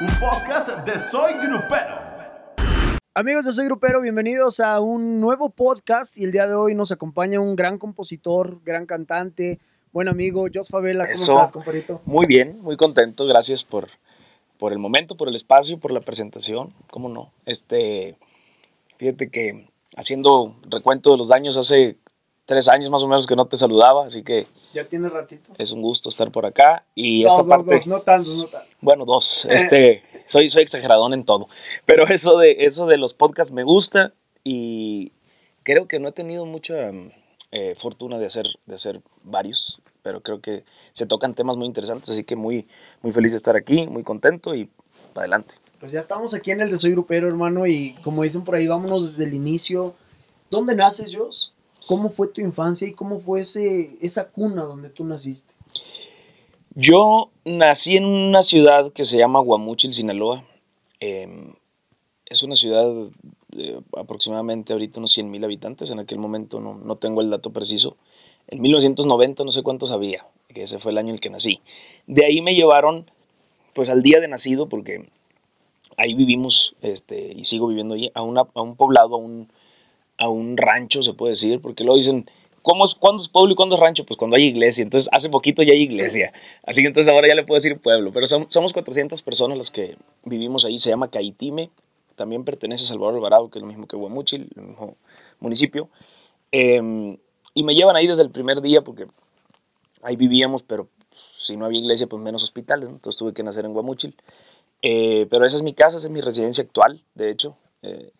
[0.00, 1.96] un podcast de Soy Grupero.
[3.14, 6.92] Amigos de Soy Grupero, bienvenidos a un nuevo podcast y el día de hoy nos
[6.92, 9.58] acompaña un gran compositor, gran cantante,
[9.92, 11.04] buen amigo, Jos Favela.
[11.04, 11.32] ¿Cómo Eso.
[11.36, 12.02] estás, compadrito?
[12.04, 13.24] Muy bien, muy contento.
[13.24, 13.88] Gracias por,
[14.58, 16.74] por el momento, por el espacio, por la presentación.
[16.90, 17.32] ¿Cómo no?
[17.46, 18.18] Este,
[18.98, 21.96] fíjate que haciendo recuento de los daños hace
[22.46, 25.52] tres años más o menos que no te saludaba, así que Ya tiene ratito.
[25.58, 26.84] es un gusto estar por acá.
[26.94, 28.74] Y Dos, esta dos, parte, dos, no tantos, no tantos.
[28.80, 29.46] bueno, dos.
[29.50, 31.48] Este, soy, soy exageradón en todo,
[31.84, 34.12] pero eso de, eso de los podcasts me gusta
[34.44, 35.12] y
[35.64, 37.10] creo que no he tenido mucha mm,
[37.52, 42.10] eh, fortuna de hacer, de hacer varios, pero creo que se tocan temas muy interesantes,
[42.10, 42.66] así que muy,
[43.02, 44.70] muy feliz de estar aquí, muy contento y
[45.12, 45.56] para adelante.
[45.80, 48.66] Pues ya estamos aquí en el de Soy Grupero, hermano, y como dicen por ahí,
[48.66, 49.94] vámonos desde el inicio.
[50.50, 51.52] ¿Dónde naces, Jos?
[51.86, 55.54] ¿Cómo fue tu infancia y cómo fue ese, esa cuna donde tú naciste?
[56.74, 60.44] Yo nací en una ciudad que se llama Guamúchil, Sinaloa.
[61.00, 61.54] Em,
[62.26, 62.92] es una ciudad
[63.48, 65.90] de aproximadamente ahorita unos 100 mil habitantes.
[65.90, 67.96] En aquel momento no, no tengo el dato preciso.
[68.48, 71.60] En 1990 no sé cuántos había, que ese fue el año en el que nací.
[72.06, 73.10] De ahí me llevaron
[73.74, 75.08] pues al día de nacido porque
[75.96, 79.48] ahí vivimos este, y sigo viviendo ahí, a, una, a un poblado, a un,
[80.18, 82.28] a un rancho se puede decir, porque luego dicen,
[82.62, 84.04] ¿cómo es, ¿cuándo es pueblo y cuándo es rancho?
[84.06, 86.32] Pues cuando hay iglesia, entonces hace poquito ya hay iglesia,
[86.64, 89.70] así que entonces ahora ya le puedo decir pueblo, pero som- somos 400 personas las
[89.70, 91.70] que vivimos ahí, se llama Caitime,
[92.16, 94.96] también pertenece a Salvador Alvarado, que es lo mismo que Guamuchil, el mismo
[95.40, 95.88] municipio,
[96.52, 97.18] Em,
[97.54, 99.06] y me llevan ahí desde el primer día porque
[100.02, 100.88] ahí vivíamos, pero
[101.38, 104.14] si no había iglesia, pues menos hospitales, entonces tuve que nacer en Guamuchil.
[104.82, 107.56] Eh, pero esa es mi casa, esa es mi residencia actual, de hecho.
[107.82, 108.10] eh,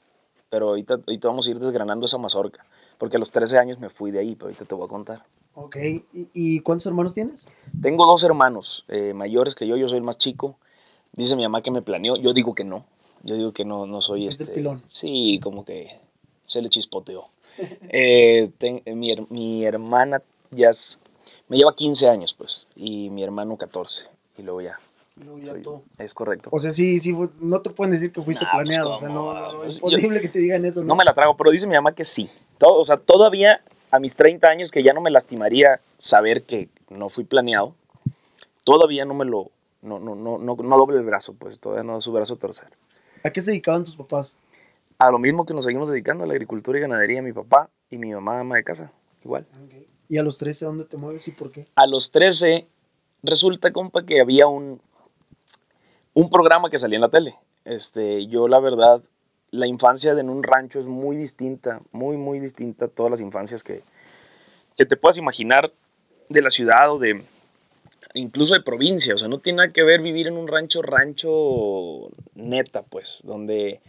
[0.51, 2.65] pero ahorita, ahorita vamos a ir desgranando esa mazorca,
[2.99, 5.25] porque a los 13 años me fui de ahí, pero ahorita te voy a contar.
[5.55, 7.49] Ok, ¿y, y cuántos hermanos tienes?
[7.81, 10.57] Tengo dos hermanos eh, mayores que yo, yo soy el más chico.
[11.13, 12.85] Dice mi mamá que me planeó, yo digo que no.
[13.23, 14.45] Yo digo que no, no soy este.
[14.47, 14.83] pilón.
[14.87, 15.99] Sí, como que
[16.45, 17.29] se le chispoteó.
[17.89, 20.99] Eh, ten- eh, mi, her- mi hermana ya es-
[21.49, 24.09] me lleva 15 años, pues, y mi hermano 14.
[24.37, 24.79] Y luego ya.
[25.25, 25.83] Luego ya soy- todo.
[25.99, 26.51] es correcto.
[26.53, 28.93] O sea, sí, sí, fue- no te pueden decir que fuiste Nah, pues, planeado.
[28.93, 29.33] o sea, ¿cómo?
[29.35, 30.83] no, no, no, es yo- posible que te digan eso.
[30.85, 32.29] No me la trago, pero dice mi mamá que sí.
[32.59, 33.61] Todo, o sea, todavía
[33.91, 37.75] a mis 30 años, que ya no me lastimaría saber que no fui planeado,
[38.65, 39.51] todavía no me lo.
[39.83, 42.39] No, no, no, no, no doble el brazo, pues todavía no da su brazo a
[42.39, 42.69] torcer.
[43.23, 44.37] ¿A qué se dedicaban tus papás?
[44.99, 47.99] A lo mismo que nos seguimos dedicando a la agricultura y ganadería, mi papá y
[47.99, 48.91] mi mamá, ama de casa,
[49.25, 49.47] igual.
[50.09, 51.67] ¿Y a los 13 dónde te mueves y por qué?
[51.77, 52.67] A los 13,
[53.23, 54.81] resulta, compa, que había un,
[56.17, 57.37] un programa que salía en la tele.
[57.67, 59.03] Este, yo, la verdad,
[59.51, 63.63] la infancia en un rancho es muy distinta, muy, muy distinta a todas las infancias
[63.63, 63.83] que,
[64.79, 65.71] que te puedas imaginar
[66.31, 67.23] de la ciudad o de
[68.15, 69.15] incluso de provincia.
[69.15, 73.81] O sea, no tiene nada que ver vivir en un rancho, rancho neta, pues, donde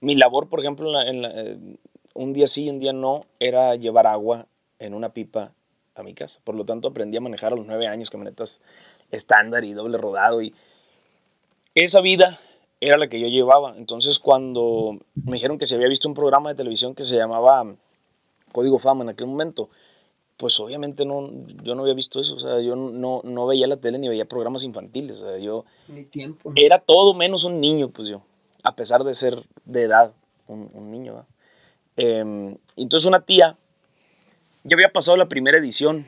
[0.00, 1.78] mi labor, por ejemplo, en eh,
[2.14, 4.46] un día sí, un día no, era llevar agua
[4.80, 5.52] en una pipa
[5.94, 6.40] a mi casa.
[6.42, 8.60] Por lo tanto, aprendí a manejar a los nueve años camionetas
[9.12, 10.42] estándar y doble rodado.
[10.42, 10.52] Y
[11.84, 12.40] esa vida
[12.80, 13.74] era la que yo llevaba.
[13.76, 17.74] Entonces, cuando me dijeron que se había visto un programa de televisión que se llamaba
[18.52, 19.68] Código Fama en aquel momento,
[20.36, 21.30] pues obviamente no,
[21.62, 22.34] yo no había visto eso.
[22.34, 25.20] O sea, yo no, no veía la tele ni veía programas infantiles.
[25.20, 26.52] O sea, yo Ni tiempo.
[26.54, 28.22] era todo menos un niño, pues yo,
[28.62, 30.12] a pesar de ser de edad
[30.46, 31.24] un, un niño.
[31.96, 33.56] Em, entonces una tía,
[34.64, 36.06] ya había pasado la primera edición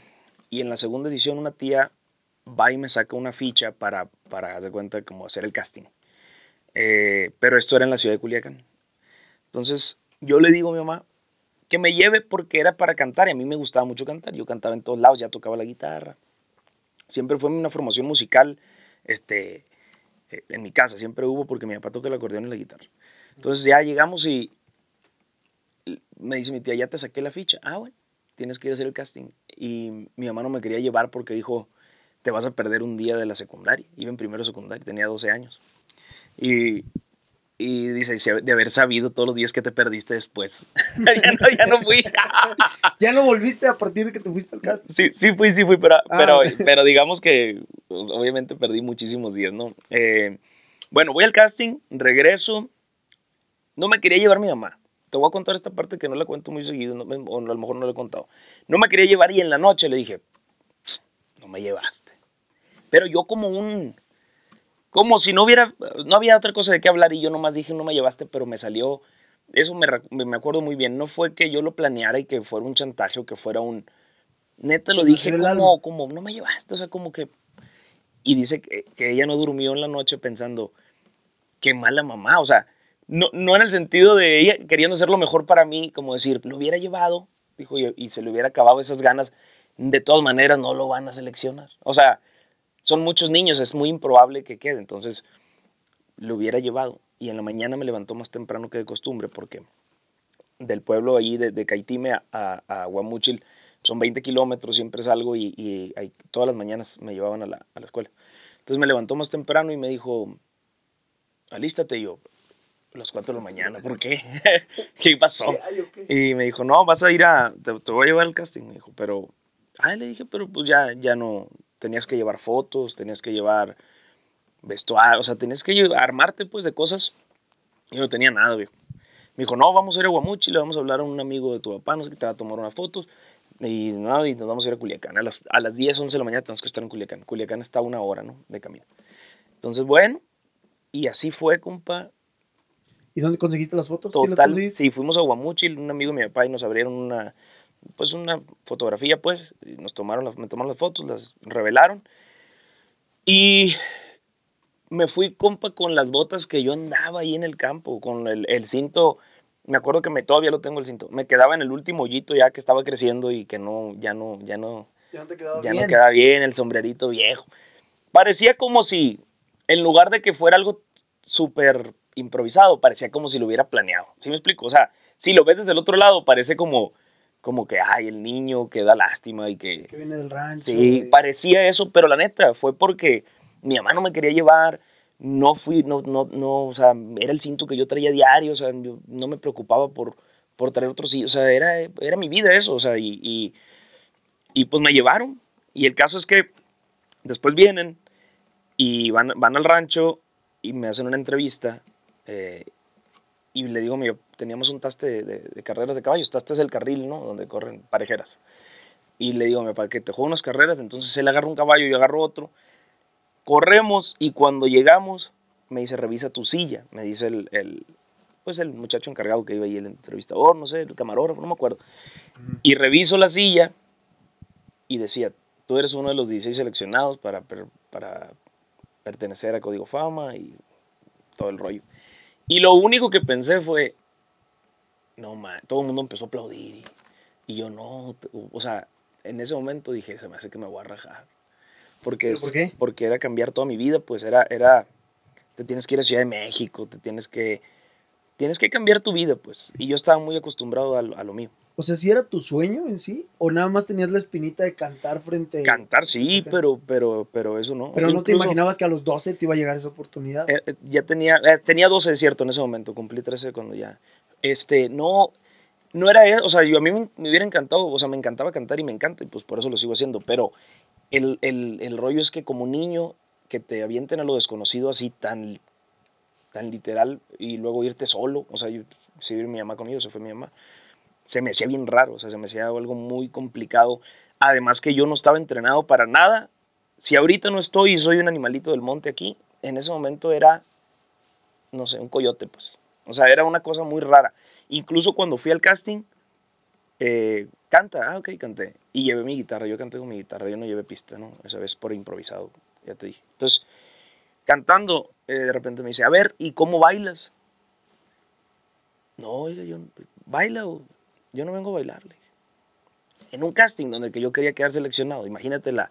[0.50, 1.90] y en la segunda edición una tía
[2.46, 5.84] va y me saca una ficha para, para hacer cuenta, como hacer el casting.
[6.74, 8.64] Eh, pero esto era en la ciudad de Culiacán.
[9.46, 11.04] Entonces yo le digo a mi mamá
[11.68, 14.34] que me lleve porque era para cantar y a mí me gustaba mucho cantar.
[14.34, 16.16] Yo cantaba en todos lados, ya tocaba la guitarra.
[17.08, 18.58] Siempre fue una formación musical
[19.04, 19.64] este,
[20.30, 22.84] eh, en mi casa, siempre hubo porque mi papá toca el acordeón y la guitarra.
[23.36, 24.52] Entonces ya llegamos y
[26.18, 27.58] me dice mi tía, ya te saqué la ficha.
[27.62, 27.94] Ah, bueno,
[28.34, 29.30] tienes que ir a hacer el casting.
[29.48, 31.68] Y mi mamá no me quería llevar porque dijo,
[32.28, 33.86] te vas a perder un día de la secundaria.
[33.96, 35.62] Iba en primero secundaria, tenía 12 años.
[36.36, 36.84] Y,
[37.56, 40.66] y dice, "Y si de haber sabido todos los días que te perdiste después.
[40.98, 42.04] ya, no, ya no fui.
[43.00, 44.88] ¿Ya no volviste a partir de que te fuiste al casting?
[44.90, 49.34] Sí, sí fui, sí fui, pero, Ah, pero, pero digamos que pues, obviamente perdí muchísimos
[49.34, 49.74] días, ¿no?
[49.88, 50.36] Eh,
[50.90, 52.68] bueno, voy al casting, regreso.
[53.74, 54.78] No me quería llevar mi mamá.
[55.08, 57.38] Te voy a contar esta parte que no la cuento muy seguido, no me- o
[57.38, 58.28] a lo mejor no la he contado.
[58.66, 60.20] No me quería llevar y en la noche le dije,
[61.38, 62.17] no me llevaste.
[62.90, 63.94] Pero yo como un,
[64.90, 65.74] como si no hubiera,
[66.06, 68.46] no había otra cosa de qué hablar y yo nomás dije, no me llevaste, pero
[68.46, 69.00] me salió,
[69.52, 72.66] eso me, me acuerdo muy bien, no fue que yo lo planeara y que fuera
[72.66, 73.84] un chantaje o que fuera un,
[74.56, 77.28] neta lo dije como, como, no me llevaste, o sea, como que,
[78.22, 80.72] y dice que, que ella no durmió en la noche pensando,
[81.60, 82.66] qué mala mamá, o sea,
[83.06, 86.40] no, no en el sentido de ella queriendo hacer lo mejor para mí, como decir,
[86.44, 89.32] lo hubiera llevado, dijo, y, y se le hubiera acabado esas ganas,
[89.76, 91.70] de todas maneras no lo van a seleccionar.
[91.84, 92.20] O sea,
[92.88, 95.26] son muchos niños, es muy improbable que quede, entonces
[96.16, 97.02] lo hubiera llevado.
[97.18, 99.60] Y en la mañana me levantó más temprano que de costumbre, porque
[100.58, 103.44] del pueblo ahí de, de Caitime a, a, a Guamúchil
[103.82, 107.66] son 20 kilómetros, siempre salgo y, y ahí, todas las mañanas me llevaban a la,
[107.74, 108.10] a la escuela.
[108.60, 110.38] Entonces me levantó más temprano y me dijo,
[111.50, 112.18] alístate y yo,
[112.94, 114.22] a las 4 de la mañana, ¿por qué?
[114.98, 115.44] ¿Qué pasó?
[116.08, 118.62] Y me dijo, no, vas a ir a, te, te voy a llevar al casting,
[118.62, 119.28] me dijo, pero,
[119.78, 123.76] ah, le dije, pero pues ya, ya no, tenías que llevar fotos, tenías que llevar
[124.62, 127.14] vestuario, o sea, tenías que armarte pues de cosas.
[127.90, 128.72] Y yo no tenía nada, viejo.
[129.36, 131.52] Me dijo, no, vamos a ir a Guamuchi, le vamos a hablar a un amigo
[131.52, 133.08] de tu papá, no sé qué, te va a tomar unas fotos.
[133.60, 135.16] Y, no, y nos vamos a ir a Culiacán.
[135.16, 137.22] A las, a las 10, 11 de la mañana tenemos que estar en Culiacán.
[137.22, 138.36] Culiacán está a una hora, ¿no?
[138.48, 138.84] De camino.
[139.54, 140.20] Entonces, bueno,
[140.92, 142.10] y así fue, compa.
[143.14, 144.12] ¿Y dónde conseguiste las fotos?
[144.12, 146.92] ¿Sí las Total, sí, fuimos a Guamuchil, un amigo de mi papá y nos abrieron
[146.92, 147.34] una,
[147.96, 152.02] pues una fotografía, pues, nos tomaron, las, me tomaron las fotos, las revelaron
[153.24, 153.74] y
[154.90, 158.46] me fui, compa, con las botas que yo andaba ahí en el campo, con el,
[158.48, 159.18] el cinto,
[159.64, 162.34] me acuerdo que me, todavía lo tengo el cinto, me quedaba en el último hoyito
[162.34, 165.62] ya que estaba creciendo y que no, ya no, ya no, Ya no te quedaba
[165.62, 165.82] ya bien.
[165.82, 167.44] no quedaba bien, el sombrerito viejo.
[168.12, 169.20] Parecía como si,
[169.66, 170.80] en lugar de que fuera algo
[171.22, 174.06] súper improvisado, parecía como si lo hubiera planeado.
[174.18, 174.66] ¿Sí me explico?
[174.66, 176.92] O sea, si lo ves desde el otro lado, parece como,
[177.40, 179.84] como que, ay, el niño que da lástima y que...
[179.84, 180.64] Que viene del rancho.
[180.66, 183.24] Sí, de- parecía eso, pero la neta fue porque
[183.62, 184.80] mi mamá no me quería llevar,
[185.18, 188.56] no fui, no, no, no, o sea, era el cinto que yo traía diario, o
[188.56, 190.16] sea, yo no me preocupaba por,
[190.56, 193.54] por traer otro cinto, o sea, era, era mi vida eso, o sea, y, y,
[194.54, 195.40] y pues me llevaron.
[195.74, 196.50] Y el caso es que
[197.22, 197.98] después vienen
[198.76, 200.20] y van, van al rancho
[200.62, 201.82] y me hacen una entrevista
[202.26, 202.64] eh,
[203.60, 206.58] y le digo, mío, teníamos un taste de, de- de carreras de caballos, taste es
[206.60, 207.20] el carril, ¿no?
[207.24, 208.40] Donde corren parejeras.
[209.18, 211.84] Y le digo mi papá que te juego unas carreras, entonces él agarra un caballo
[211.86, 212.50] y yo agarro otro.
[213.44, 215.32] Corremos y cuando llegamos
[215.70, 217.84] me dice, revisa tu silla, me dice el, el,
[218.44, 221.52] pues el muchacho encargado que iba ahí, el entrevistador, no sé, el camarógrafo, no me
[221.54, 221.78] acuerdo.
[222.62, 223.72] Y reviso la silla
[224.86, 225.32] y decía,
[225.66, 227.42] tú eres uno de los 16 seleccionados para,
[227.90, 228.30] para
[229.02, 230.54] pertenecer a Código Fama y
[231.36, 231.82] todo el rollo.
[232.48, 233.94] Y lo único que pensé fue,
[235.16, 236.84] no, man, todo el mundo empezó a aplaudir y,
[237.52, 238.16] y yo no,
[238.52, 238.88] o sea,
[239.24, 241.24] en ese momento dije, se me hace que me voy a rajar.
[242.02, 242.72] Porque, ¿Pero es- por qué?
[242.78, 244.86] porque era cambiar toda mi vida, pues era, era,
[245.56, 247.60] te tienes que ir a Ciudad de México, te tienes que,
[248.36, 249.72] tienes que cambiar tu vida, pues.
[249.78, 251.50] Y yo estaba muy acostumbrado a, a lo mío.
[251.80, 253.28] O sea, ¿sí era tu sueño en sí?
[253.38, 257.72] ¿O nada más tenías la espinita de cantar frente Cantar sí, pero, pero, pero eso
[257.76, 257.92] no.
[257.92, 260.50] Pero no te imaginabas que a los 12 te iba a llegar esa oportunidad.
[260.50, 263.76] eh, eh, ya tenía, eh, tenía 12, es cierto, en ese momento, cumplí 13 cuando
[263.76, 264.00] ya,
[264.42, 265.30] este, no,
[265.92, 268.16] no era eso, o sea, yo a mí me, me hubiera encantado, o sea, me
[268.16, 270.50] encantaba cantar y me encanta, y pues por eso lo sigo haciendo, pero
[271.12, 273.14] el, el, el rollo es que como niño,
[273.48, 275.60] que te avienten a lo desconocido así tan,
[276.52, 278.82] tan literal, y luego irte solo, o sea, yo,
[279.20, 280.50] si mi mamá conmigo, se fue mi mamá,
[281.28, 284.00] se me hacía bien raro, o sea, se me hacía algo muy complicado,
[284.40, 286.48] además que yo no estaba entrenado para nada,
[286.96, 290.62] si ahorita no estoy y soy un animalito del monte aquí, en ese momento era,
[291.70, 292.78] no sé, un coyote, pues.
[293.06, 294.32] O sea, era una cosa muy rara.
[294.70, 296.02] Incluso cuando fui al casting,
[296.98, 298.74] eh, canta, ah, ok, canté.
[298.94, 301.32] Y llevé mi guitarra, yo canté con mi guitarra, yo no llevé pista, ¿no?
[301.44, 302.50] Esa vez por improvisado,
[302.86, 303.22] ya te dije.
[303.32, 303.66] Entonces,
[304.44, 307.32] cantando, eh, de repente me dice, a ver, ¿y cómo bailas?
[309.18, 309.78] No, oiga, yo,
[310.26, 310.82] baila, o-
[311.32, 312.02] yo no vengo a bailar.
[312.04, 312.28] le dije.
[313.32, 315.90] En un casting donde que yo quería quedar seleccionado, imagínate la,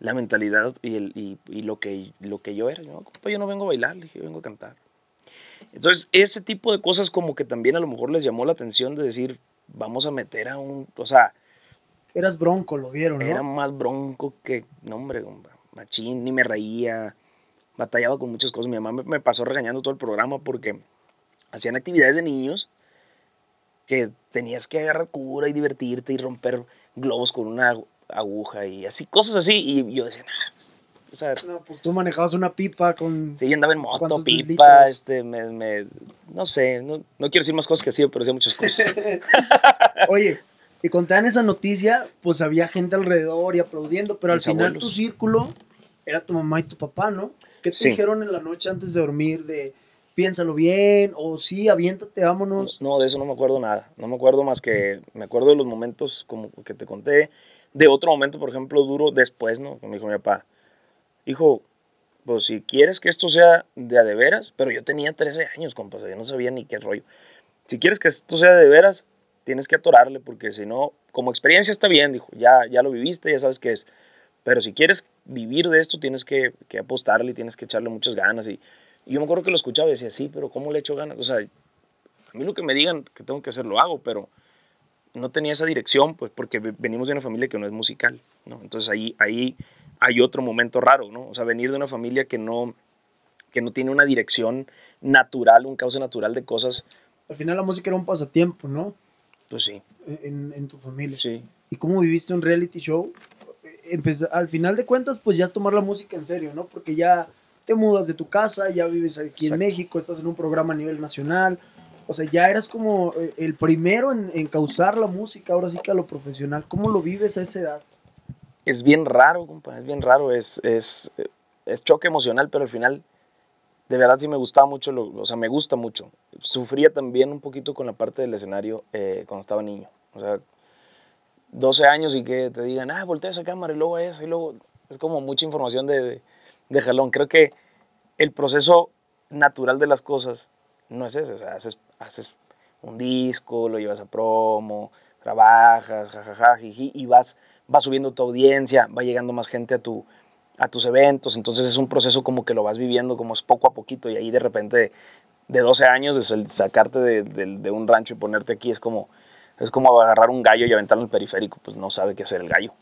[0.00, 2.82] la mentalidad y, el, y, y lo, que, lo que yo era.
[2.82, 4.76] Yo, no, compa, yo no vengo a bailar, le dije, yo vengo a cantar.
[5.72, 8.94] Entonces, ese tipo de cosas como que también a lo mejor les llamó la atención
[8.94, 11.34] de decir, vamos a meter a un, o sea,
[12.14, 13.26] Eras bronco, lo vieron, ¿no?
[13.26, 17.14] era más bronco que, no hombre, hombre, machín, ni me reía,
[17.76, 18.68] batallaba con muchas cosas.
[18.68, 20.80] Mi mamá me, me pasó regañando todo el programa porque
[21.52, 22.70] hacían actividades de niños
[23.88, 26.62] que tenías que agarrar cura y divertirte y romper
[26.94, 29.54] globos con una agu- aguja y así, cosas así.
[29.54, 30.76] Y yo decía, nah, pues,
[31.10, 33.34] o sea, No, pues tú manejabas una pipa con...
[33.38, 34.44] sí, andaba en moto, ¿Cuántos pipa,
[34.84, 34.90] litros?
[34.90, 35.86] este, me, me-
[36.32, 38.94] no sé, no, no quiero decir más cosas que así, pero hacía muchas cosas.
[40.08, 40.38] Oye,
[40.82, 44.82] y dan esa noticia, pues había gente alrededor y aplaudiendo, pero al final abuelos.
[44.84, 45.52] tu círculo
[46.04, 47.32] era tu mamá y tu papá, ¿no?
[47.62, 47.88] ¿Qué te Sí.
[47.90, 49.72] dijeron en la noche antes de dormir de
[50.18, 52.82] piénsalo bien o sí, aviéntate, vámonos?
[52.82, 53.88] No, de eso no me acuerdo nada.
[53.96, 57.30] No me acuerdo más que me acuerdo de los momentos como que te conté.
[57.72, 59.78] De otro momento, por ejemplo, duro después, ¿no?
[59.80, 60.44] Me dijo mi papá,
[61.24, 61.62] hijo,
[62.24, 65.76] pues si quieres que esto sea de a de veras, pero yo tenía 13 años,
[65.76, 67.04] compa, o sea, yo no sabía ni qué rollo.
[67.66, 69.06] Si quieres que esto sea de veras,
[69.44, 73.30] tienes que atorarle, porque si no, como experiencia está bien, dijo, ya, ya lo viviste,
[73.30, 73.86] ya sabes qué es.
[74.42, 78.48] Pero si quieres vivir de esto, tienes que, que apostarle, tienes que echarle muchas ganas.
[78.48, 78.58] Y
[79.12, 81.18] yo me acuerdo que lo escuchaba y decía, sí, pero ¿cómo le echo ganas?
[81.18, 84.28] O sea, a mí lo que me digan que tengo que hacer, lo hago, pero
[85.14, 88.60] no tenía esa dirección, pues porque venimos de una familia que no es musical, ¿no?
[88.62, 89.56] Entonces ahí, ahí
[90.00, 91.28] hay otro momento raro, ¿no?
[91.28, 92.74] O sea, venir de una familia que no,
[93.50, 94.66] que no tiene una dirección
[95.00, 96.84] natural, un cauce natural de cosas.
[97.28, 98.94] Al final la música era un pasatiempo, ¿no?
[99.48, 99.82] Pues sí.
[100.06, 101.16] En, en tu familia.
[101.16, 101.42] Sí.
[101.70, 103.12] ¿Y cómo viviste un reality show?
[103.84, 106.66] Empezar, al final de cuentas, pues ya es tomar la música en serio, ¿no?
[106.66, 107.28] Porque ya
[107.68, 109.54] te mudas de tu casa, ya vives aquí Exacto.
[109.54, 111.58] en México, estás en un programa a nivel nacional.
[112.06, 115.78] O sea, ya eras como eh, el primero en, en causar la música, ahora sí
[115.82, 116.64] que a lo profesional.
[116.66, 117.82] ¿Cómo lo vives a esa edad?
[118.64, 121.10] Es bien raro, compa, es bien raro, es, es,
[121.66, 123.02] es choque emocional, pero al final,
[123.90, 126.10] de verdad sí me gustaba mucho, lo- o sea, me gusta mucho.
[126.40, 129.88] Sufría también un poquito con la parte del escenario eh, cuando estaba niño.
[130.14, 130.40] O sea,
[131.52, 134.54] 12 años y que te digan, ah, voltea esa cámara y luego esa y luego...
[134.88, 136.22] Es como mucha información de, de,
[136.68, 137.10] de jalón.
[137.10, 137.50] Creo que
[138.18, 138.90] el proceso
[139.30, 140.50] natural de las cosas
[140.88, 141.34] no es ese.
[141.34, 142.34] O sea, haces, haces
[142.82, 149.02] un disco, lo llevas a promo, trabajas, jajaja, y vas, vas subiendo tu audiencia, va
[149.02, 150.04] llegando más gente a, tu,
[150.58, 151.36] a tus eventos.
[151.36, 154.16] Entonces es un proceso como que lo vas viviendo como es poco a poquito y
[154.16, 154.92] ahí de repente
[155.48, 159.08] de 12 años, de sacarte de, de- de un rancho y ponerte aquí es como,
[159.58, 162.40] es como agarrar un gallo y aventarlo en el periférico, pues no sabe qué hacer
[162.42, 162.72] el gallo.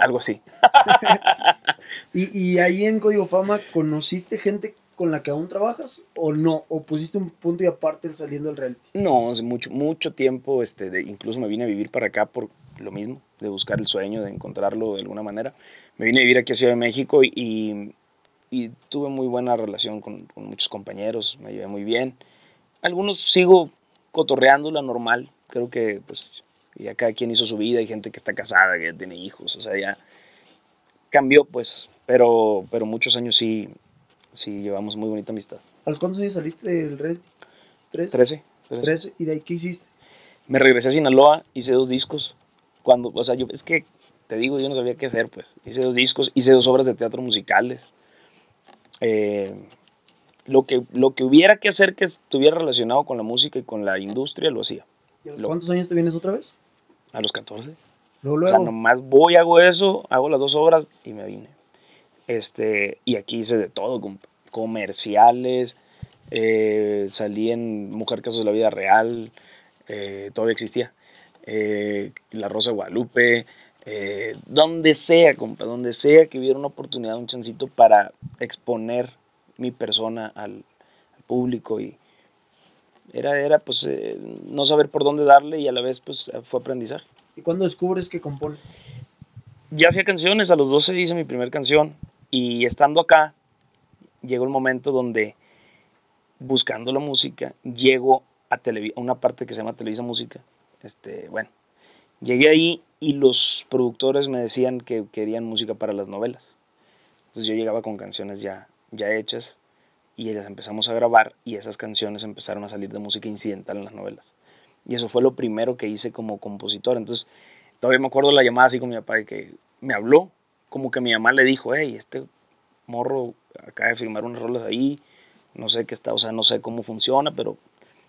[0.00, 0.40] Algo así.
[2.12, 6.64] ¿Y, y ahí en Código Fama conociste gente con la que aún trabajas o no?
[6.68, 8.88] ¿O pusiste un punto y aparte en saliendo del reality?
[8.94, 12.48] No, mucho, mucho tiempo, este, de, incluso me vine a vivir para acá por
[12.78, 15.54] lo mismo, de buscar el sueño, de encontrarlo de alguna manera.
[15.96, 17.94] Me vine a vivir aquí a Ciudad de México y, y,
[18.50, 22.14] y tuve muy buena relación con, con muchos compañeros, me llevé muy bien.
[22.82, 23.70] Algunos sigo
[24.12, 26.43] cotorreando la normal, creo que pues
[26.76, 29.60] ya cada quien hizo su vida, hay gente que está casada, que tiene hijos, o
[29.60, 29.96] sea, ya
[31.10, 33.68] cambió pues, pero, pero muchos años sí,
[34.32, 35.58] sí llevamos muy bonita amistad.
[35.84, 37.22] ¿A los cuántos años saliste del reality?
[37.90, 38.10] ¿Tres?
[38.10, 38.42] Trece.
[38.68, 38.82] trece.
[38.84, 39.12] Trece.
[39.18, 39.86] ¿Y de ahí qué hiciste?
[40.46, 42.34] me regresé a Sinaloa, hice dos discos.
[42.82, 43.86] Cuando, o sea, yo, es que
[44.26, 45.54] te digo, yo no sabía qué hacer, pues.
[45.64, 47.88] Hice dos discos, hice dos obras de teatro musicales.
[49.00, 49.54] Eh,
[50.46, 53.86] lo, que, lo que hubiera que hacer que estuviera relacionado con la música y con
[53.86, 54.84] la industria, lo hacía.
[55.24, 56.54] ¿Y a los Lo- cuántos años te vienes otra vez?
[57.14, 57.70] A los 14.
[58.22, 58.56] Luego, O luego.
[58.56, 61.48] sea, nomás voy, hago eso, hago las dos obras y me vine.
[62.26, 64.18] Este, y aquí hice de todo, com-
[64.50, 65.76] comerciales,
[66.30, 69.30] eh, salí en Mujer Casos de la Vida Real,
[69.88, 70.92] eh, todavía existía,
[71.46, 73.46] eh, La Rosa de Guadalupe,
[73.86, 79.10] eh, donde sea, compa, donde sea que hubiera una oportunidad, un chancito para exponer
[79.58, 80.64] mi persona al,
[81.16, 81.96] al público y
[83.12, 86.60] era, era pues eh, no saber por dónde darle y a la vez pues fue
[86.60, 87.06] aprendizaje
[87.36, 88.72] ¿Y cuándo descubres que compones?
[89.70, 91.94] ya hacía canciones, a los 12 hice mi primera canción
[92.30, 93.34] y estando acá
[94.22, 95.34] llegó el momento donde
[96.38, 98.60] buscando la música llego a, a
[99.00, 100.40] una parte que se llama Televisa Música.
[100.82, 101.48] Este, bueno,
[102.20, 106.46] llegué ahí y los productores me decían que querían música para las novelas.
[107.26, 109.56] Entonces yo llegaba con canciones ya, ya hechas
[110.16, 113.84] y las empezamos a grabar y esas canciones empezaron a salir de música incidental en
[113.84, 114.32] las novelas.
[114.86, 116.96] Y eso fue lo primero que hice como compositor.
[116.96, 117.28] Entonces
[117.80, 120.30] todavía me acuerdo la llamada así con mi papá que me habló,
[120.68, 122.24] como que mi mamá le dijo, hey, este
[122.86, 123.34] morro
[123.66, 124.98] acaba de firmar unas rolas ahí,
[125.54, 127.56] no sé qué está, o sea, no sé cómo funciona, pero...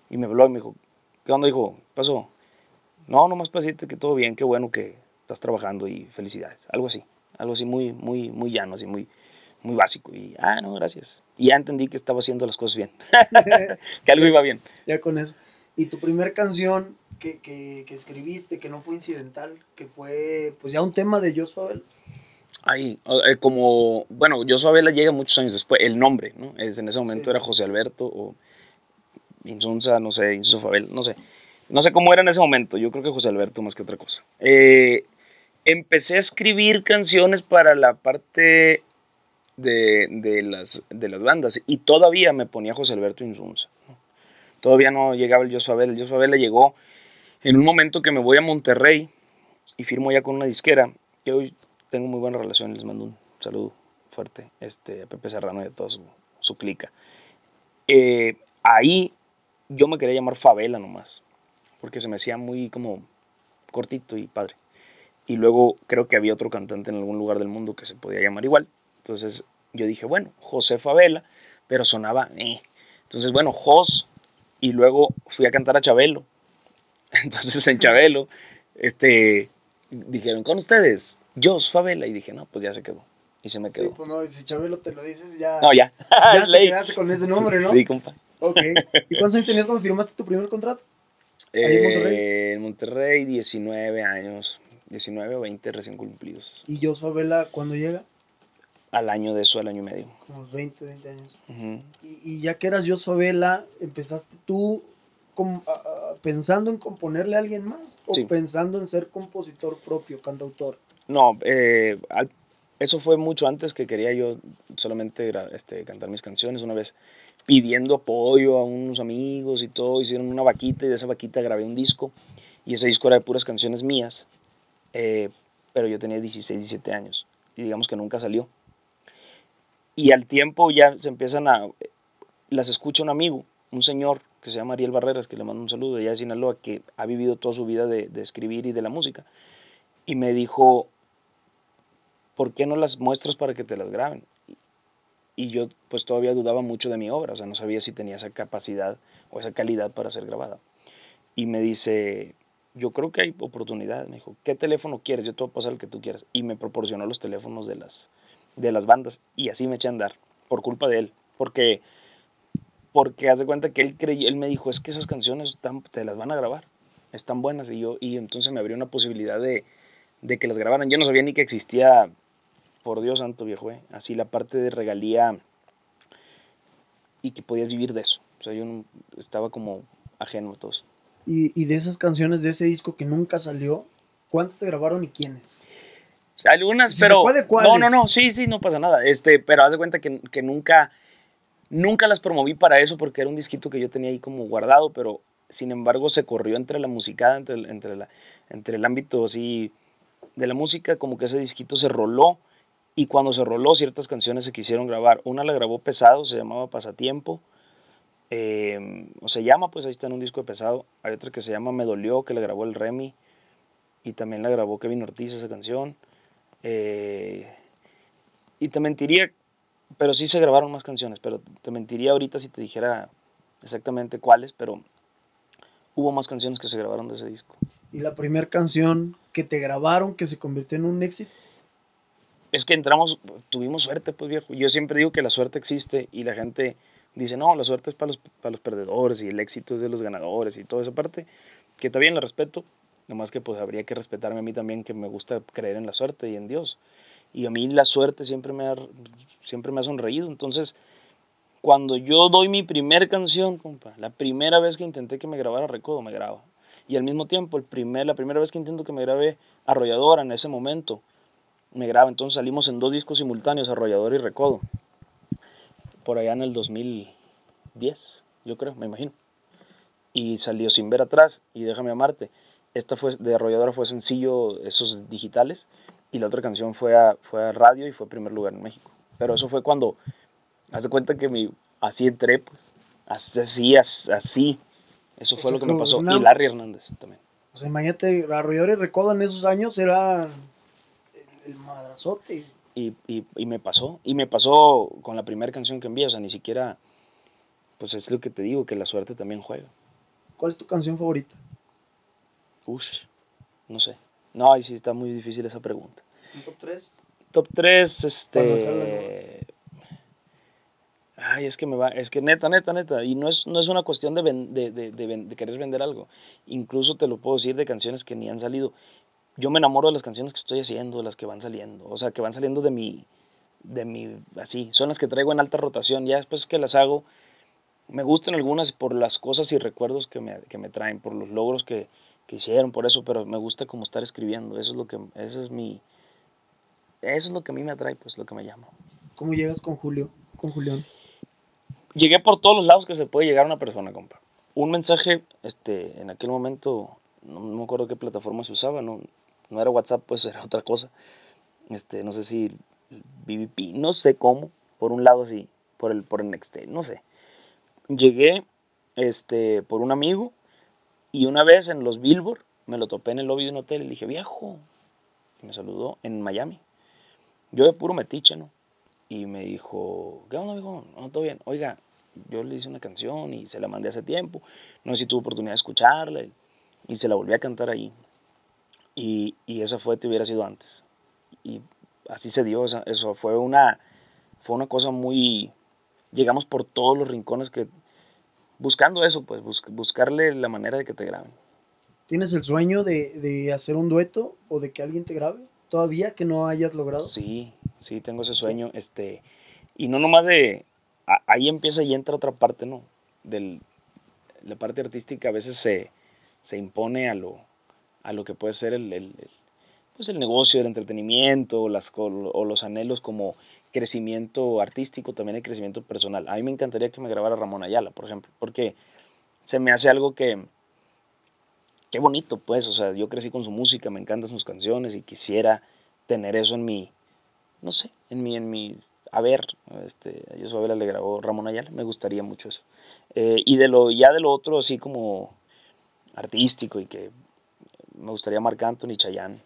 [0.10, 0.76] Y me habló y me dijo,
[1.26, 1.48] ¿qué onda?
[1.48, 2.30] Dijo, ¿qué pasó?
[3.08, 6.68] No, nomás para decirte que todo bien, qué bueno que estás trabajando y felicidades.
[6.72, 7.04] Algo así,
[7.38, 9.08] algo así muy, muy, muy llano, así muy,
[9.64, 10.14] muy básico.
[10.14, 11.22] Y, ah, no, gracias.
[11.38, 12.92] Y ya entendí que estaba haciendo las cosas bien,
[14.06, 14.62] que algo iba bien.
[14.86, 15.36] Ya con eso.
[15.76, 20.72] ¿Y tu primer canción que, que, que escribiste, que no fue incidental, que fue pues
[20.72, 21.84] ya un tema de Jos Fabel?
[22.64, 22.98] Ahí,
[23.28, 26.54] eh, como, bueno, yo Vela llega muchos años después, el nombre, ¿no?
[26.58, 27.30] Es, en ese momento Sí.
[27.32, 28.36] era José Alberto o
[29.44, 31.16] Insunza, no sé, Insunza Fabel, no sé.
[31.70, 33.98] No sé cómo era en ese momento, yo creo que José Alberto más que otra
[33.98, 34.24] cosa.
[34.40, 35.06] Eh,
[35.66, 38.84] empecé a escribir canciones para la parte
[39.58, 43.70] de, de las, de las bandas y todavía me ponía José Alberto Insunza.
[44.60, 46.76] Todavía no llegaba el Jos Fabel, el Jos Fabel llegó
[47.44, 49.10] en un momento que me voy a Monterrey
[49.78, 50.92] y firmo ya con una disquera,
[51.24, 51.54] que hoy
[51.90, 53.74] tengo muy buena relación, les mando un saludo
[54.12, 56.02] fuerte este, a Pepe Serrano y a toda su,
[56.40, 56.92] su clica.
[57.88, 59.14] Eh, ahí
[59.70, 61.22] yo me quería llamar Favela nomás,
[61.82, 63.04] porque se me hacía muy como
[63.72, 64.56] cortito y padre.
[65.28, 68.22] Y luego creo que había otro cantante en algún lugar del mundo que se podía
[68.22, 68.68] llamar igual.
[69.06, 71.24] Entonces Yo dije, bueno, José Favela,
[71.68, 72.62] pero sonaba, eh.
[73.04, 74.08] Entonces, bueno, Jos,
[74.62, 76.24] y luego fui a cantar a Chabelo.
[77.24, 78.28] Entonces en Chabelo,
[78.74, 79.50] este,
[79.92, 83.04] dijeron, con ustedes, Jos Favela, y dije, no, pues ya se quedó.
[83.44, 83.94] Y se me Sí, quedó.
[83.94, 85.92] pues no, y si Chabelo te lo dices, ya, No, ya.
[86.34, 87.70] ya te quedaste con ese nombre, ¿no?
[87.70, 88.14] Sí, compa.
[88.40, 88.58] Ok.
[89.10, 90.84] ¿Y cuántos años tenías cuando firmaste tu primer contrato?
[91.54, 92.16] ¿Ahí en Monterrey?
[92.18, 94.62] Eh, en Monterrey, 19 años.
[94.88, 96.64] 19 o 20 recién cumplidos.
[96.68, 98.04] ¿Y Jos Favela cuando llega?
[98.96, 100.08] Al año de eso, al año y medio.
[100.26, 101.38] Como los 20, 20 años.
[101.50, 101.82] Ujú.
[102.02, 104.84] Y, y ya que eras Jos Favela, ¿empezaste tú
[105.38, 107.98] a- a- pensando en componerle a alguien más?
[108.06, 108.24] ¿O Sí.
[108.24, 110.80] pensando en ser compositor propio, cantautor?
[111.10, 112.30] No, eh, al-
[112.80, 114.38] eso fue mucho antes que quería yo
[114.78, 116.62] solamente este, cantar mis canciones.
[116.62, 116.96] Una vez
[117.46, 121.66] pidiendo apoyo a unos amigos y todo, hicieron una vaquita y de esa vaquita grabé
[121.66, 122.12] un disco.
[122.66, 124.26] Y ese disco era de puras canciones mías,
[124.94, 125.30] eh,
[125.74, 128.48] pero yo tenía 16, 17 años y digamos que nunca salió.
[129.96, 131.68] Y al tiempo ya se empiezan a...
[132.50, 135.70] Las escucha un amigo, un señor que se llama Ariel Barreras, que le mando un
[135.70, 138.72] saludo, de allá de Sinaloa, que ha vivido toda su vida de, de escribir y
[138.72, 139.26] de la música.
[140.06, 140.88] Y me dijo,
[142.36, 144.24] ¿por qué no las muestras para que te las graben?
[145.36, 148.16] Y yo pues todavía dudaba mucho de mi obra, o sea, no sabía si tenía
[148.16, 148.98] esa capacidad
[149.32, 150.60] o esa calidad para ser grabada.
[151.36, 152.36] Y me dice,
[152.76, 154.08] yo creo que hay oportunidad.
[154.08, 155.26] Me dijo, ¿qué teléfono quieres?
[155.26, 156.26] Yo te voy a pasar el que tú quieras.
[156.32, 158.10] Y me proporcionó los teléfonos de las,
[158.56, 159.22] de las bandas.
[159.36, 160.16] Y así me eché a andar,
[160.48, 161.14] por culpa de él.
[161.38, 161.82] Porque,
[162.92, 165.82] porque haz de cuenta que él, creyó, él me dijo, es que esas canciones están-
[165.82, 166.66] te las van a grabar.
[167.12, 167.70] Están buenas.
[167.70, 169.64] Y, yo, y entonces me abrió una posibilidad de,
[170.22, 170.90] de que las grabaran.
[170.90, 172.10] Yo no sabía ni que existía,
[172.84, 175.38] por Dios santo viejo, eh, así la parte de regalía
[177.22, 178.22] y que podías vivir de eso.
[178.40, 178.84] O sea, yo
[179.18, 179.82] estaba como
[180.20, 180.72] ajeno a todo.
[181.26, 183.86] Y, y de esas canciones de ese disco que nunca salió,
[184.30, 185.56] ¿cuántas te grabaron y quiénes?
[186.50, 187.24] Algunas, Si se pero.
[187.24, 187.72] puede, ¿cuáles?
[187.74, 189.04] no, no, no, sí, sí, no pasa nada.
[189.06, 190.92] Este, pero haz de cuenta que, que nunca,
[191.70, 194.90] nunca las promoví para eso porque era un disquito que yo tenía ahí como guardado,
[194.92, 198.10] pero sin embargo se corrió entre la musicada, entre, el- entre, la,
[198.50, 199.72] entre el ámbito así
[200.36, 202.38] de la música, como que ese disquito se roló
[202.96, 205.22] y cuando se roló ciertas canciones se quisieron grabar.
[205.24, 207.40] Una la grabó Pesado, se llamaba Pasatiempo,
[208.30, 210.86] eh, o se llama, pues ahí está en un disco de Pesado.
[211.04, 213.14] Hay otra que se llama Me Dolió, que la grabó el Remy
[214.04, 215.96] y también la grabó Kevin Ortiz esa canción.
[216.68, 217.48] Eh,
[218.60, 219.32] y te mentiría,
[220.00, 223.08] pero sí se grabaron más canciones, pero te mentiría ahorita si te dijera
[223.62, 224.82] exactamente cuáles, pero
[225.94, 227.56] hubo más canciones que se grabaron de ese disco.
[227.94, 231.30] Y la primera canción que te grabaron que se convirtió en un éxito.
[232.52, 234.52] Es que entramos, tuvimos suerte, pues viejo.
[234.56, 236.78] Yo siempre digo que la suerte existe y la gente
[237.14, 239.90] dice, no, la suerte es para los, para los perdedores y el éxito es de
[239.90, 241.28] los ganadores y toda esa parte,
[241.78, 242.64] que está bien, la respeto,
[243.08, 245.94] nomás que pues habría que respetarme a mí también, que me gusta creer en la
[245.94, 246.78] suerte y en Dios.
[247.34, 248.76] Y a mí la suerte siempre me ha,
[249.44, 250.28] siempre me ha sonreído.
[250.28, 250.76] Entonces,
[251.62, 255.68] cuando yo doy mi primer canción, compa, la primera vez que intenté que me grabara
[255.68, 256.42] Recodo, me graba.
[256.88, 260.22] Y al mismo tiempo, el primer, la primera vez que intento que me grabe Arrolladora
[260.22, 261.02] en ese momento,
[261.74, 262.10] me graba.
[262.10, 264.62] Entonces salimos en dos discos simultáneos, Arrollador y Recodo.
[266.04, 269.12] Por allá en el 2010, yo creo, me imagino.
[270.14, 272.30] Y salió Sin Ver Atrás y Déjame Amarte.
[272.76, 275.68] Esta fue de Arrolladora fue sencillo, esos digitales.
[276.12, 278.92] Y la otra canción fue a, fue a radio y fue primer lugar en México.
[279.18, 279.96] Pero eso fue cuando,
[280.72, 282.60] hace cuenta que mi, así entré, pues.
[283.08, 283.76] Así, así,
[284.14, 284.60] así.
[285.18, 285.98] Eso fue sea, lo que me pasó.
[286.00, 287.20] una- Y Larry Hernández también.
[287.54, 292.44] O sea, imagínate, Arrollador y Recodo en esos años era el, el madrazote.
[292.74, 294.00] Y, y, y me pasó.
[294.04, 296.08] Y me pasó con la primera canción que envié.
[296.08, 296.78] O sea, ni siquiera.
[297.78, 299.68] Pues es lo que te digo, que la suerte también juega.
[300.36, 301.36] ¿Cuál es tu canción favorita?
[302.66, 303.06] Ush,
[303.68, 303.98] no sé.
[304.34, 306.04] No, ahí sí está muy difícil esa pregunta.
[306.34, 306.94] ¿Un top 3?
[307.32, 309.54] Top 3, Para no dejarla, este.
[311.18, 311.90] Ay, es que me va.
[311.90, 313.04] Es que neta, neta, neta.
[313.04, 316.08] Y no es, no es una cuestión de, ven- de, de- de querer vender algo.
[316.46, 318.74] Incluso te lo puedo decir de canciones que ni han salido.
[319.38, 321.88] Yo me enamoro de las canciones que estoy haciendo, de las que van saliendo.
[321.90, 323.06] O sea, que van saliendo de mi.
[323.64, 324.18] De mi.
[324.36, 324.68] Así.
[324.72, 326.06] Son las que traigo en alta rotación.
[326.06, 327.04] Ya después que las hago.
[327.88, 331.30] Me gustan algunas por las cosas y recuerdos que me, que me traen, por los
[331.30, 331.88] logros que,
[332.28, 334.60] que hicieron, por eso, pero me gusta como estar escribiendo.
[334.60, 335.00] Eso es lo que.
[335.16, 335.82] Eso es mi.
[337.02, 338.68] Eso es lo que a mí me atrae, pues lo que me llama.
[339.16, 340.10] ¿Cómo llegas con Julio?
[340.38, 340.84] Con Julián.
[341.94, 344.20] Llegué por todos los lados que se puede llegar a una persona, compa.
[344.54, 349.00] Un mensaje, este, en aquel momento, no, no me acuerdo qué plataforma se usaba, no,
[349.50, 350.90] no era WhatsApp, pues era otra cosa.
[351.70, 352.52] Este, no sé si
[353.26, 357.02] BBP, no sé cómo, por un lado así, por el, por el Nextel, no sé.
[357.88, 358.44] Llegué,
[358.96, 360.34] este, por un amigo,
[361.20, 363.82] y una vez en los Billboard, me lo topé en el lobby de un hotel
[363.82, 364.58] y le dije, viejo,
[365.42, 366.60] y me saludó en Miami.
[367.52, 368.50] Yo de puro metiche, ¿no?
[369.10, 370.86] y me dijo, ¿qué onda, amigo?
[370.96, 371.40] No, todo bien.
[371.46, 371.78] Oiga,
[372.30, 374.42] yo le hice una canción y se la mandé hace tiempo.
[374.84, 376.22] No sé si tuvo oportunidad de escucharla
[376.88, 377.92] y se la volví a cantar ahí.
[378.96, 380.84] Y, y esa fue, te hubiera sido antes.
[381.44, 381.62] Y
[382.10, 383.80] así se dio, eso fue una,
[384.42, 385.52] fue una cosa muy,
[386.12, 387.68] llegamos por todos los rincones que,
[388.60, 391.32] buscando eso, pues, buscarle la manera de que te graben.
[392.08, 395.40] ¿Tienes el sueño de, de, hacer un dueto o de que alguien te grabe
[395.70, 397.06] todavía que no hayas logrado?
[397.06, 399.24] Sí, sí, tengo ese sueño, este,
[399.76, 400.66] y no nomás de,
[401.26, 402.84] ahí empieza y entra otra parte, ¿no?
[403.24, 403.60] Del,
[404.44, 405.90] la parte artística a veces se,
[406.42, 407.40] se impone a lo,
[408.04, 409.14] a lo que puede ser el, el,
[409.96, 413.36] pues el negocio del entretenimiento o, las, o los anhelos como
[413.76, 416.30] crecimiento artístico, también el crecimiento personal.
[416.30, 418.74] A mí me encantaría que me grabara Ramón Ayala, por ejemplo, porque
[419.44, 420.46] se me hace algo que,
[421.92, 425.02] qué bonito, pues, o sea, yo crecí con su música, me encantan sus canciones y
[425.02, 425.62] quisiera
[426.08, 426.90] tener eso en mi,
[427.62, 428.78] no sé, en mi, en mi,
[429.12, 429.42] a ver,
[429.86, 432.62] este, a Yosua le grabó Ramón Ayala, me gustaría mucho eso.
[433.14, 435.34] Eh, y de lo, ya de lo otro, así como
[436.16, 437.12] artístico y que
[437.94, 439.42] me gustaría Marc Anthony Chayanne.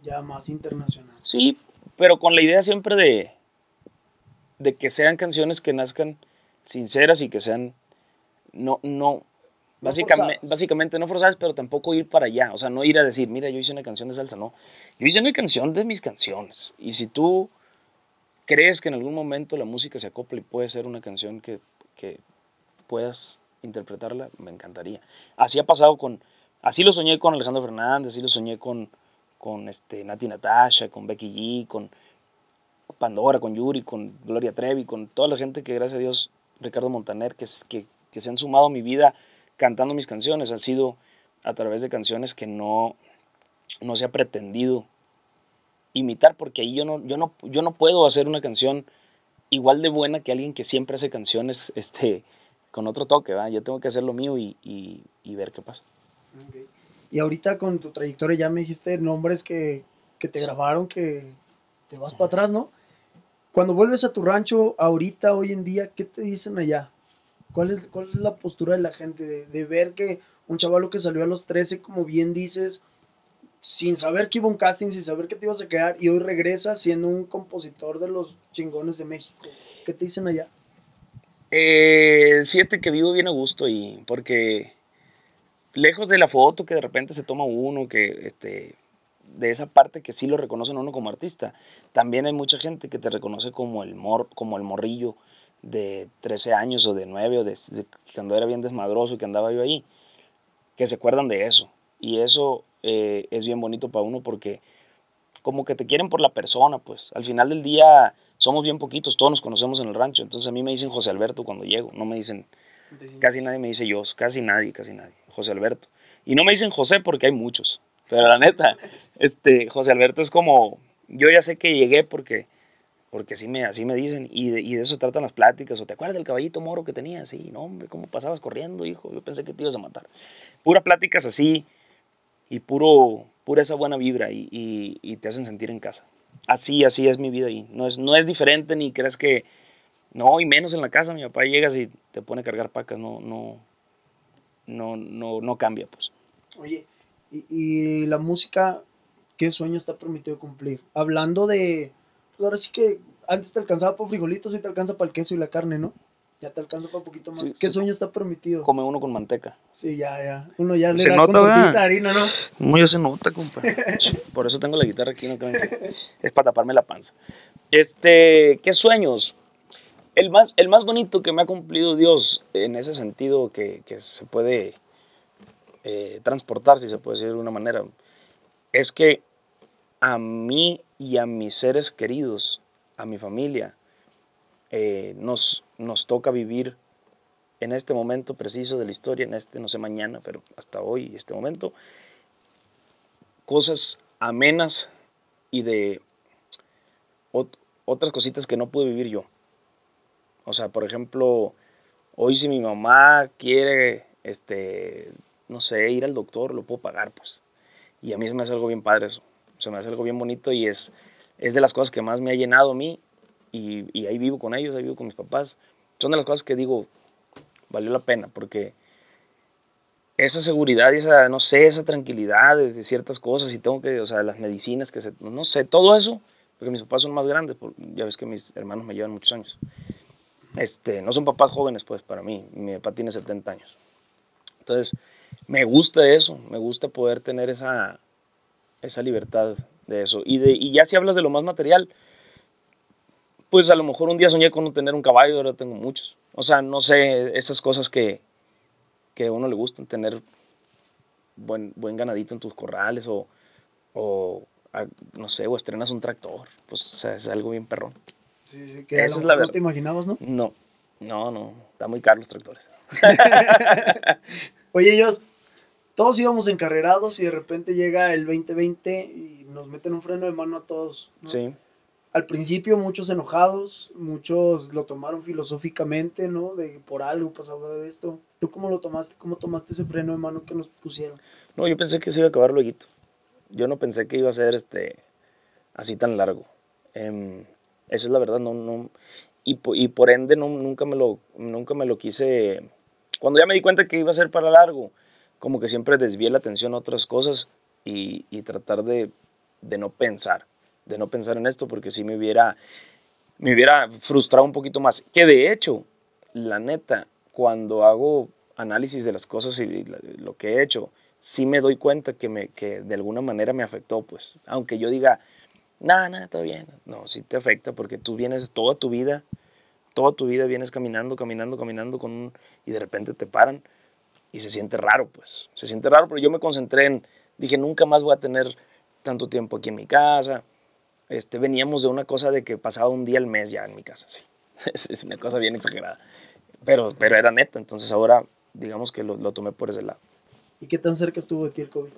[0.00, 1.16] Ya más internacional.
[1.18, 1.58] Sí,
[2.00, 3.30] pero con la idea siempre de,
[4.58, 6.16] de que sean canciones que nazcan
[6.64, 7.74] sinceras y que sean
[8.52, 9.22] no, no,
[9.82, 12.54] básicamente, básicamente no forzadas, pero tampoco ir para allá.
[12.54, 14.54] O sea, no ir a decir, mira, yo hice una canción de salsa, no.
[14.98, 16.74] Yo hice una canción de mis canciones.
[16.78, 17.50] Y si tú
[18.46, 21.60] crees que en algún momento la música se acopla y puede ser una canción que,
[21.96, 22.18] que
[22.86, 25.02] puedas interpretarla, me encantaría.
[25.36, 26.22] Así ha pasado con
[26.62, 28.90] Así lo soñé con Alejandro Fernández, así lo soñé con,
[29.40, 31.88] con este, Nati Natasha, con Becky G, con
[32.98, 36.90] Pandora, con Yuri, con Gloria Trevi, con toda la gente que, gracias a Dios, Ricardo
[36.90, 39.14] Montaner, que, que, que se han sumado a mi vida
[39.56, 40.52] cantando mis canciones.
[40.52, 40.96] Han sido
[41.42, 42.96] a través de canciones que no,
[43.80, 44.84] no se ha pretendido
[45.94, 48.84] imitar, porque ahí yo no, yo, no, yo no puedo hacer una canción
[49.48, 52.24] igual de buena que alguien que siempre hace canciones este,
[52.72, 53.32] con otro toque.
[53.32, 53.48] ¿va?
[53.48, 55.82] Yo tengo que hacer lo mío y, y ver qué pasa.
[57.10, 59.84] Y ahorita con tu trayectoria ya me dijiste nombres que,
[60.18, 61.24] que te grabaron, que
[61.88, 62.70] te vas para atrás, ¿no?
[63.52, 66.90] Cuando vuelves a tu rancho, ahorita, hoy en día, ¿qué te dicen allá?
[67.52, 69.26] ¿Cuál es, cuál es la postura de la gente?
[69.26, 72.80] De, de ver que un chavalo que salió a los 13, como bien dices,
[73.58, 76.20] sin saber que iba un casting, sin saber que te ibas a quedar, y hoy
[76.20, 79.40] regresa siendo un compositor de los chingones de México.
[79.84, 80.48] ¿Qué te dicen allá?
[81.50, 84.72] Eh, fíjate que vivo bien a gusto y porque
[85.74, 88.74] lejos de la foto que de repente se toma uno, que este,
[89.36, 91.54] de esa parte que sí lo reconocen uno como artista,
[91.92, 95.16] también hay mucha gente que te reconoce como el, mor, como el morrillo
[95.62, 97.54] de 13 años o de 9 o de,
[98.14, 99.84] cuando era bien desmadroso y que andaba yo ahí,
[100.76, 101.70] que se acuerdan de eso.
[102.00, 104.60] Y eso eh, es bien bonito para uno porque
[105.42, 109.16] como que te quieren por la persona, pues al final del día somos bien poquitos,
[109.16, 111.90] todos nos conocemos en el rancho, entonces a mí me dicen José Alberto cuando llego,
[111.92, 112.46] no me dicen
[113.20, 115.14] Casi nadie me dice yo, casi nadie, casi nadie.
[115.40, 115.88] José Alberto.
[116.24, 117.80] Y no me dicen José porque hay muchos.
[118.08, 118.76] Pero la neta,
[119.18, 122.46] este, José Alberto es como, yo ya sé que llegué porque,
[123.10, 125.80] porque así, me, así me dicen y de, y de eso tratan las pláticas.
[125.80, 127.24] ¿O te acuerdas del caballito moro que tenía?
[127.26, 129.12] Sí, no, hombre, ¿cómo pasabas corriendo, hijo?
[129.12, 130.06] Yo pensé que te ibas a matar.
[130.62, 131.64] Pura pláticas así
[132.48, 136.06] y puro, pura esa buena vibra y, y, y te hacen sentir en casa.
[136.46, 137.66] Así, así es mi vida ahí.
[137.70, 139.44] No es, no es diferente ni crees que
[140.12, 142.98] no, y menos en la casa, mi papá llegas y te pone a cargar pacas,
[142.98, 143.58] no, no,
[144.70, 146.10] no, no, no cambia, pues.
[146.58, 146.86] Oye,
[147.30, 148.82] y, la música,
[149.36, 150.80] ¿qué sueño está permitido cumplir?
[150.94, 151.92] Hablando de,
[152.36, 155.34] pues ahora sí que antes te alcanzaba para frijolitos, hoy te alcanza para el queso
[155.34, 155.92] y la carne, ¿no?
[156.40, 157.52] Ya te alcanza para un poquito más.
[157.52, 158.62] ¿Qué sueño está permitido?
[158.62, 159.58] Come uno con manteca.
[159.72, 160.50] Sí, ya, ya.
[160.56, 162.20] Uno ya le da nota, con tortita harina, ¿no?
[162.58, 163.60] Muy se nota, compa.
[164.32, 165.36] Por eso tengo la guitarra aquí, no
[166.22, 167.12] Es para taparme la panza.
[167.70, 169.34] Este, ¿qué sueños?
[170.20, 174.26] El más, el más bonito que me ha cumplido Dios en ese sentido que, se
[174.26, 174.74] puede
[175.82, 177.82] eh, transportar, si se puede decir de alguna manera,
[178.72, 179.22] es que
[180.00, 182.60] a mí y a mis seres queridos,
[182.98, 183.74] a mi familia,
[184.70, 186.76] eh, nos, nos toca vivir
[187.60, 191.12] en este momento preciso de la historia, en este, no sé mañana, pero hasta hoy,
[191.16, 191.72] este momento,
[193.46, 194.90] cosas amenas
[195.50, 196.02] y de
[197.86, 199.24] otras cositas que no pude vivir yo.
[200.44, 201.54] O sea, por ejemplo,
[202.16, 205.12] hoy si mi mamá quiere, este,
[205.48, 207.42] no sé, ir al doctor, lo puedo pagar, pues.
[208.02, 209.22] Y a mí se me hace algo bien padre eso.
[209.58, 210.92] Se me hace algo bien bonito y es,
[211.38, 212.98] es de las cosas que más me ha llenado a mí.
[213.52, 215.56] Y, ahí vivo con ellos, ahí vivo con mis papás.
[215.98, 216.86] Son de las cosas que digo,
[217.68, 218.72] valió la pena, porque
[220.16, 224.06] esa seguridad y esa, no sé, esa tranquilidad de, ciertas cosas y tengo que, o
[224.06, 226.20] sea, las medicinas que se, no sé, todo eso
[226.60, 227.56] porque mis papás son más grandes,
[227.94, 229.58] ya ves que mis hermanos me llevan muchos años.
[230.56, 232.46] Este, no son papás jóvenes, pues, para mí.
[232.52, 233.78] Mi papá tiene 70 años.
[234.60, 234.96] Entonces,
[235.46, 238.00] me gusta eso, me gusta poder tener esa,
[238.82, 240.22] esa libertad de eso.
[240.24, 241.88] Y, de, y ya si hablas de lo más material,
[243.48, 246.16] pues a lo mejor un día soñé con tener un caballo, ahora tengo muchos.
[246.34, 248.20] O sea, no sé, esas cosas que,
[249.14, 250.22] que a uno le gustan, tener
[251.36, 253.26] buen, buen ganadito en tus corrales o,
[253.94, 254.44] o
[255.14, 257.92] no sé, o estrenas un tractor, pues o sea, es algo bien perrón.
[258.50, 259.46] Sí, sí, que Esa es la verdad.
[259.46, 260.18] No te imaginabas, ¿no?
[260.18, 260.52] No,
[260.98, 262.68] no, no, está muy caro los tractores.
[264.72, 265.20] Oye, ellos,
[265.94, 270.32] todos íbamos encarrerados y de repente llega el 2020 y nos meten un freno de
[270.32, 271.12] mano a todos.
[271.24, 271.54] Sí.
[272.12, 276.56] Al principio muchos enojados, muchos lo tomaron filosóficamente, ¿no?
[276.56, 278.18] De por algo pasaba esto.
[278.40, 279.14] ¿Tú cómo lo tomaste?
[279.16, 281.20] ¿Cómo tomaste ese freno de mano que nos pusieron?
[281.54, 282.76] No, yo pensé que se iba a acabar luego.
[283.50, 284.96] Yo no pensé que iba a ser este
[285.72, 286.46] así tan largo.
[286.94, 287.44] Em,
[287.90, 288.88] esa es la verdad, no, no,
[289.44, 292.62] y, y por ende nunca, me lo, nunca me lo quise.
[293.18, 294.90] Cuando ya me di cuenta que iba a ser para largo,
[295.38, 297.48] como que siempre desvié la atención a otras cosas
[297.84, 299.10] y, y tratar de,
[299.60, 300.46] de no pensar
[300.90, 302.56] de no pensar en esto porque si me hubiera,
[303.38, 305.06] me hubiera frustrado un poquito más.
[305.12, 305.84] Que de hecho,
[306.34, 309.84] la neta, cuando hago análisis de las cosas y
[310.18, 313.62] lo que he hecho, sí me doy cuenta que, me, que de alguna manera me
[313.62, 315.20] afectó, pues, aunque yo diga,
[315.80, 316.66] nada, nada, está bien.
[316.84, 319.24] No, sí te afecta porque tú vienes toda tu vida,
[319.94, 322.32] toda tu vida vienes caminando, caminando, caminando con
[322.64, 323.62] y de repente te paran
[324.32, 327.84] y se siente raro, pues, se siente raro, pero yo me concentré en, dije, nunca
[327.86, 328.56] más voy a tener
[329.02, 330.44] tanto tiempo aquí en mi casa,
[331.08, 333.82] este, veníamos de una cosa de que pasaba un día al mes ya en mi
[333.82, 334.24] casa, sí.
[334.72, 335.98] Es una cosa bien exagerada.
[336.64, 339.98] Pero, pero era neta, entonces ahora digamos que lo, lo tomé por ese lado.
[340.60, 341.90] ¿Y qué tan cerca estuvo de ti el COVID?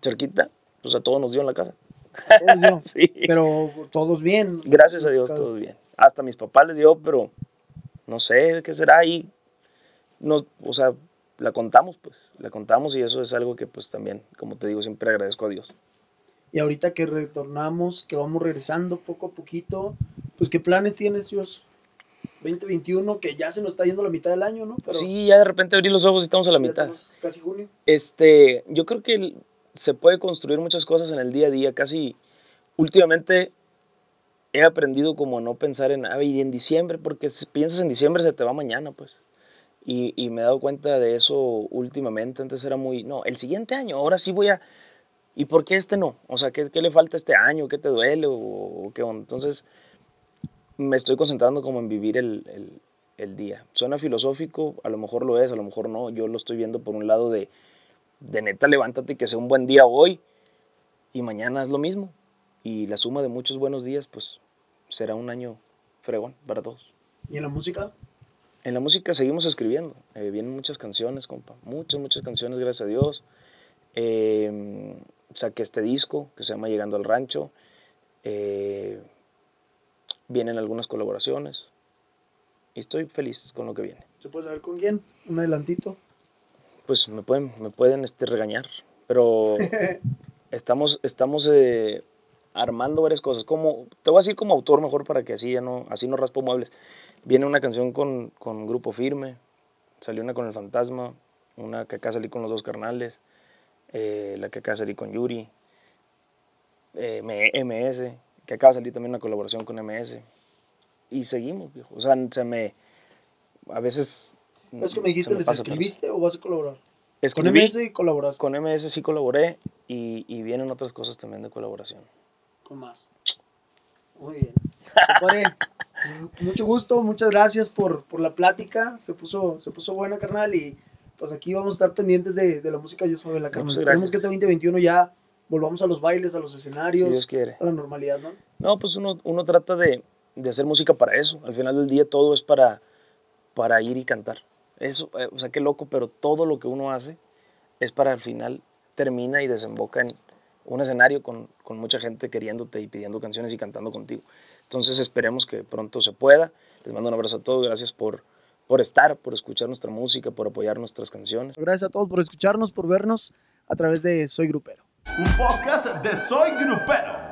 [0.00, 0.48] Cerquita,
[0.82, 1.74] pues a todos nos dio en la casa.
[2.16, 3.12] Todos dio, sí.
[3.26, 4.60] Pero todos bien.
[4.64, 5.76] Gracias a Dios, todos bien.
[5.96, 7.30] Hasta mis papás les dio, pero
[8.06, 9.28] no sé qué será ahí.
[10.20, 10.92] No, o sea,
[11.38, 14.82] la contamos, pues, la contamos y eso es algo que pues también, como te digo,
[14.82, 15.74] siempre agradezco a Dios.
[16.52, 19.94] Y ahorita que retornamos, que vamos regresando poco a poquito,
[20.38, 21.64] pues ¿qué planes tienes, Dios?
[22.42, 24.76] 2021, que ya se nos está yendo la mitad del año, ¿no?
[24.90, 26.90] sí, ya de repente abrí los ojos y estamos a la mitad.
[27.20, 27.68] Casi junio.
[27.84, 29.34] Este, yo creo que
[29.76, 31.72] se puede construir muchas cosas en el día a día.
[31.72, 32.16] Casi
[32.76, 33.52] últimamente
[34.52, 38.22] he aprendido como no pensar en, ah, y en diciembre, porque si piensas en diciembre
[38.22, 39.20] se te va mañana, pues.
[39.84, 42.42] Y, y me he dado cuenta de eso últimamente.
[42.42, 44.60] Antes era muy, no, el siguiente año, ahora sí voy a
[45.38, 46.16] ¿Y por qué este no?
[46.28, 47.68] O sea, ¿qué, qué le falta este año?
[47.68, 48.26] ¿Qué te duele?
[48.28, 49.66] ¿O, qué Entonces,
[50.78, 52.80] me estoy concentrando como en vivir el, el,
[53.18, 53.66] el, día.
[53.72, 56.08] Suena filosófico, a lo mejor lo es, a lo mejor no.
[56.08, 57.50] Yo lo estoy viendo por un lado de,
[58.20, 60.20] de neta, levántate y que sea un buen día hoy
[61.12, 62.12] y mañana es lo mismo.
[62.62, 64.40] Y la suma de muchos buenos días, pues
[64.88, 65.56] será un año
[66.02, 66.92] fregón para todos.
[67.30, 67.92] ¿Y en la música?
[68.64, 69.94] En la música seguimos escribiendo.
[70.14, 71.54] Eh, vienen muchas canciones, compa.
[71.62, 73.22] Muchas, muchas canciones, gracias a Dios.
[73.94, 74.96] Eh,
[75.32, 77.50] saqué este disco que se llama Llegando al Rancho.
[78.24, 79.00] Eh,
[80.28, 81.68] vienen algunas colaboraciones
[82.74, 84.04] y estoy feliz con lo que viene.
[84.18, 85.00] ¿Se puede saber con quién?
[85.28, 85.96] ¿Un adelantito?
[86.86, 88.66] Pues me pueden, me pueden este, regañar,
[89.06, 89.56] pero
[90.50, 92.04] estamos, estamos eh,
[92.54, 93.44] armando varias cosas.
[93.44, 96.16] Como, te voy a decir como autor mejor para que así, ya no, así no
[96.16, 96.70] raspo muebles.
[97.24, 99.36] Viene una canción con, con Grupo Firme,
[100.00, 101.14] salió una con El Fantasma,
[101.56, 103.18] una que acá salí con los dos carnales.
[103.92, 105.48] Eh, la que acaba de salir con Yuri,
[106.94, 108.12] eh, MS,
[108.44, 110.20] que acaba de salir también una colaboración con MS.
[111.10, 111.94] Y seguimos, viejo.
[111.94, 112.74] O sea, se me.
[113.70, 114.35] A veces.
[114.82, 116.76] ¿Es que me dijiste, les escribiste o vas a colaborar?
[117.34, 118.40] con MS colaboraste.
[118.40, 119.58] Con MS sí colaboré
[119.88, 122.00] y, y, vienen otras cosas también de colaboración.
[122.62, 123.08] Con más.
[124.20, 124.52] Muy bien.
[125.20, 128.98] Pues, mucho gusto, muchas gracias por, por, la plática.
[128.98, 130.76] Se puso, se puso buena, carnal, y
[131.16, 133.72] pues aquí vamos a estar pendientes de, de la música Yo Soy la carne.
[133.72, 135.12] Esperemos que este 2021 ya
[135.48, 137.26] volvamos a los bailes, a los escenarios,
[137.60, 138.32] a la normalidad, ¿no?
[138.58, 140.02] No, pues uno, uno trata de,
[140.34, 141.40] de, hacer música para eso.
[141.44, 142.82] Al final del día todo es para,
[143.54, 144.38] para ir y cantar.
[144.78, 147.16] Eso, eh, o sea, qué loco, pero todo lo que uno hace
[147.80, 148.62] es para al final
[148.94, 150.08] termina y desemboca en
[150.64, 154.22] un escenario con, con mucha gente queriéndote y pidiendo canciones y cantando contigo.
[154.62, 156.52] Entonces esperemos que pronto se pueda.
[156.84, 157.64] Les mando un abrazo a todos.
[157.64, 158.22] Gracias por
[158.66, 161.56] por estar, por escuchar nuestra música, por apoyar nuestras canciones.
[161.56, 163.32] Gracias a todos por escucharnos, por vernos
[163.68, 164.84] a través de Soy Grupero.
[165.18, 167.25] Un podcast de Soy Grupero.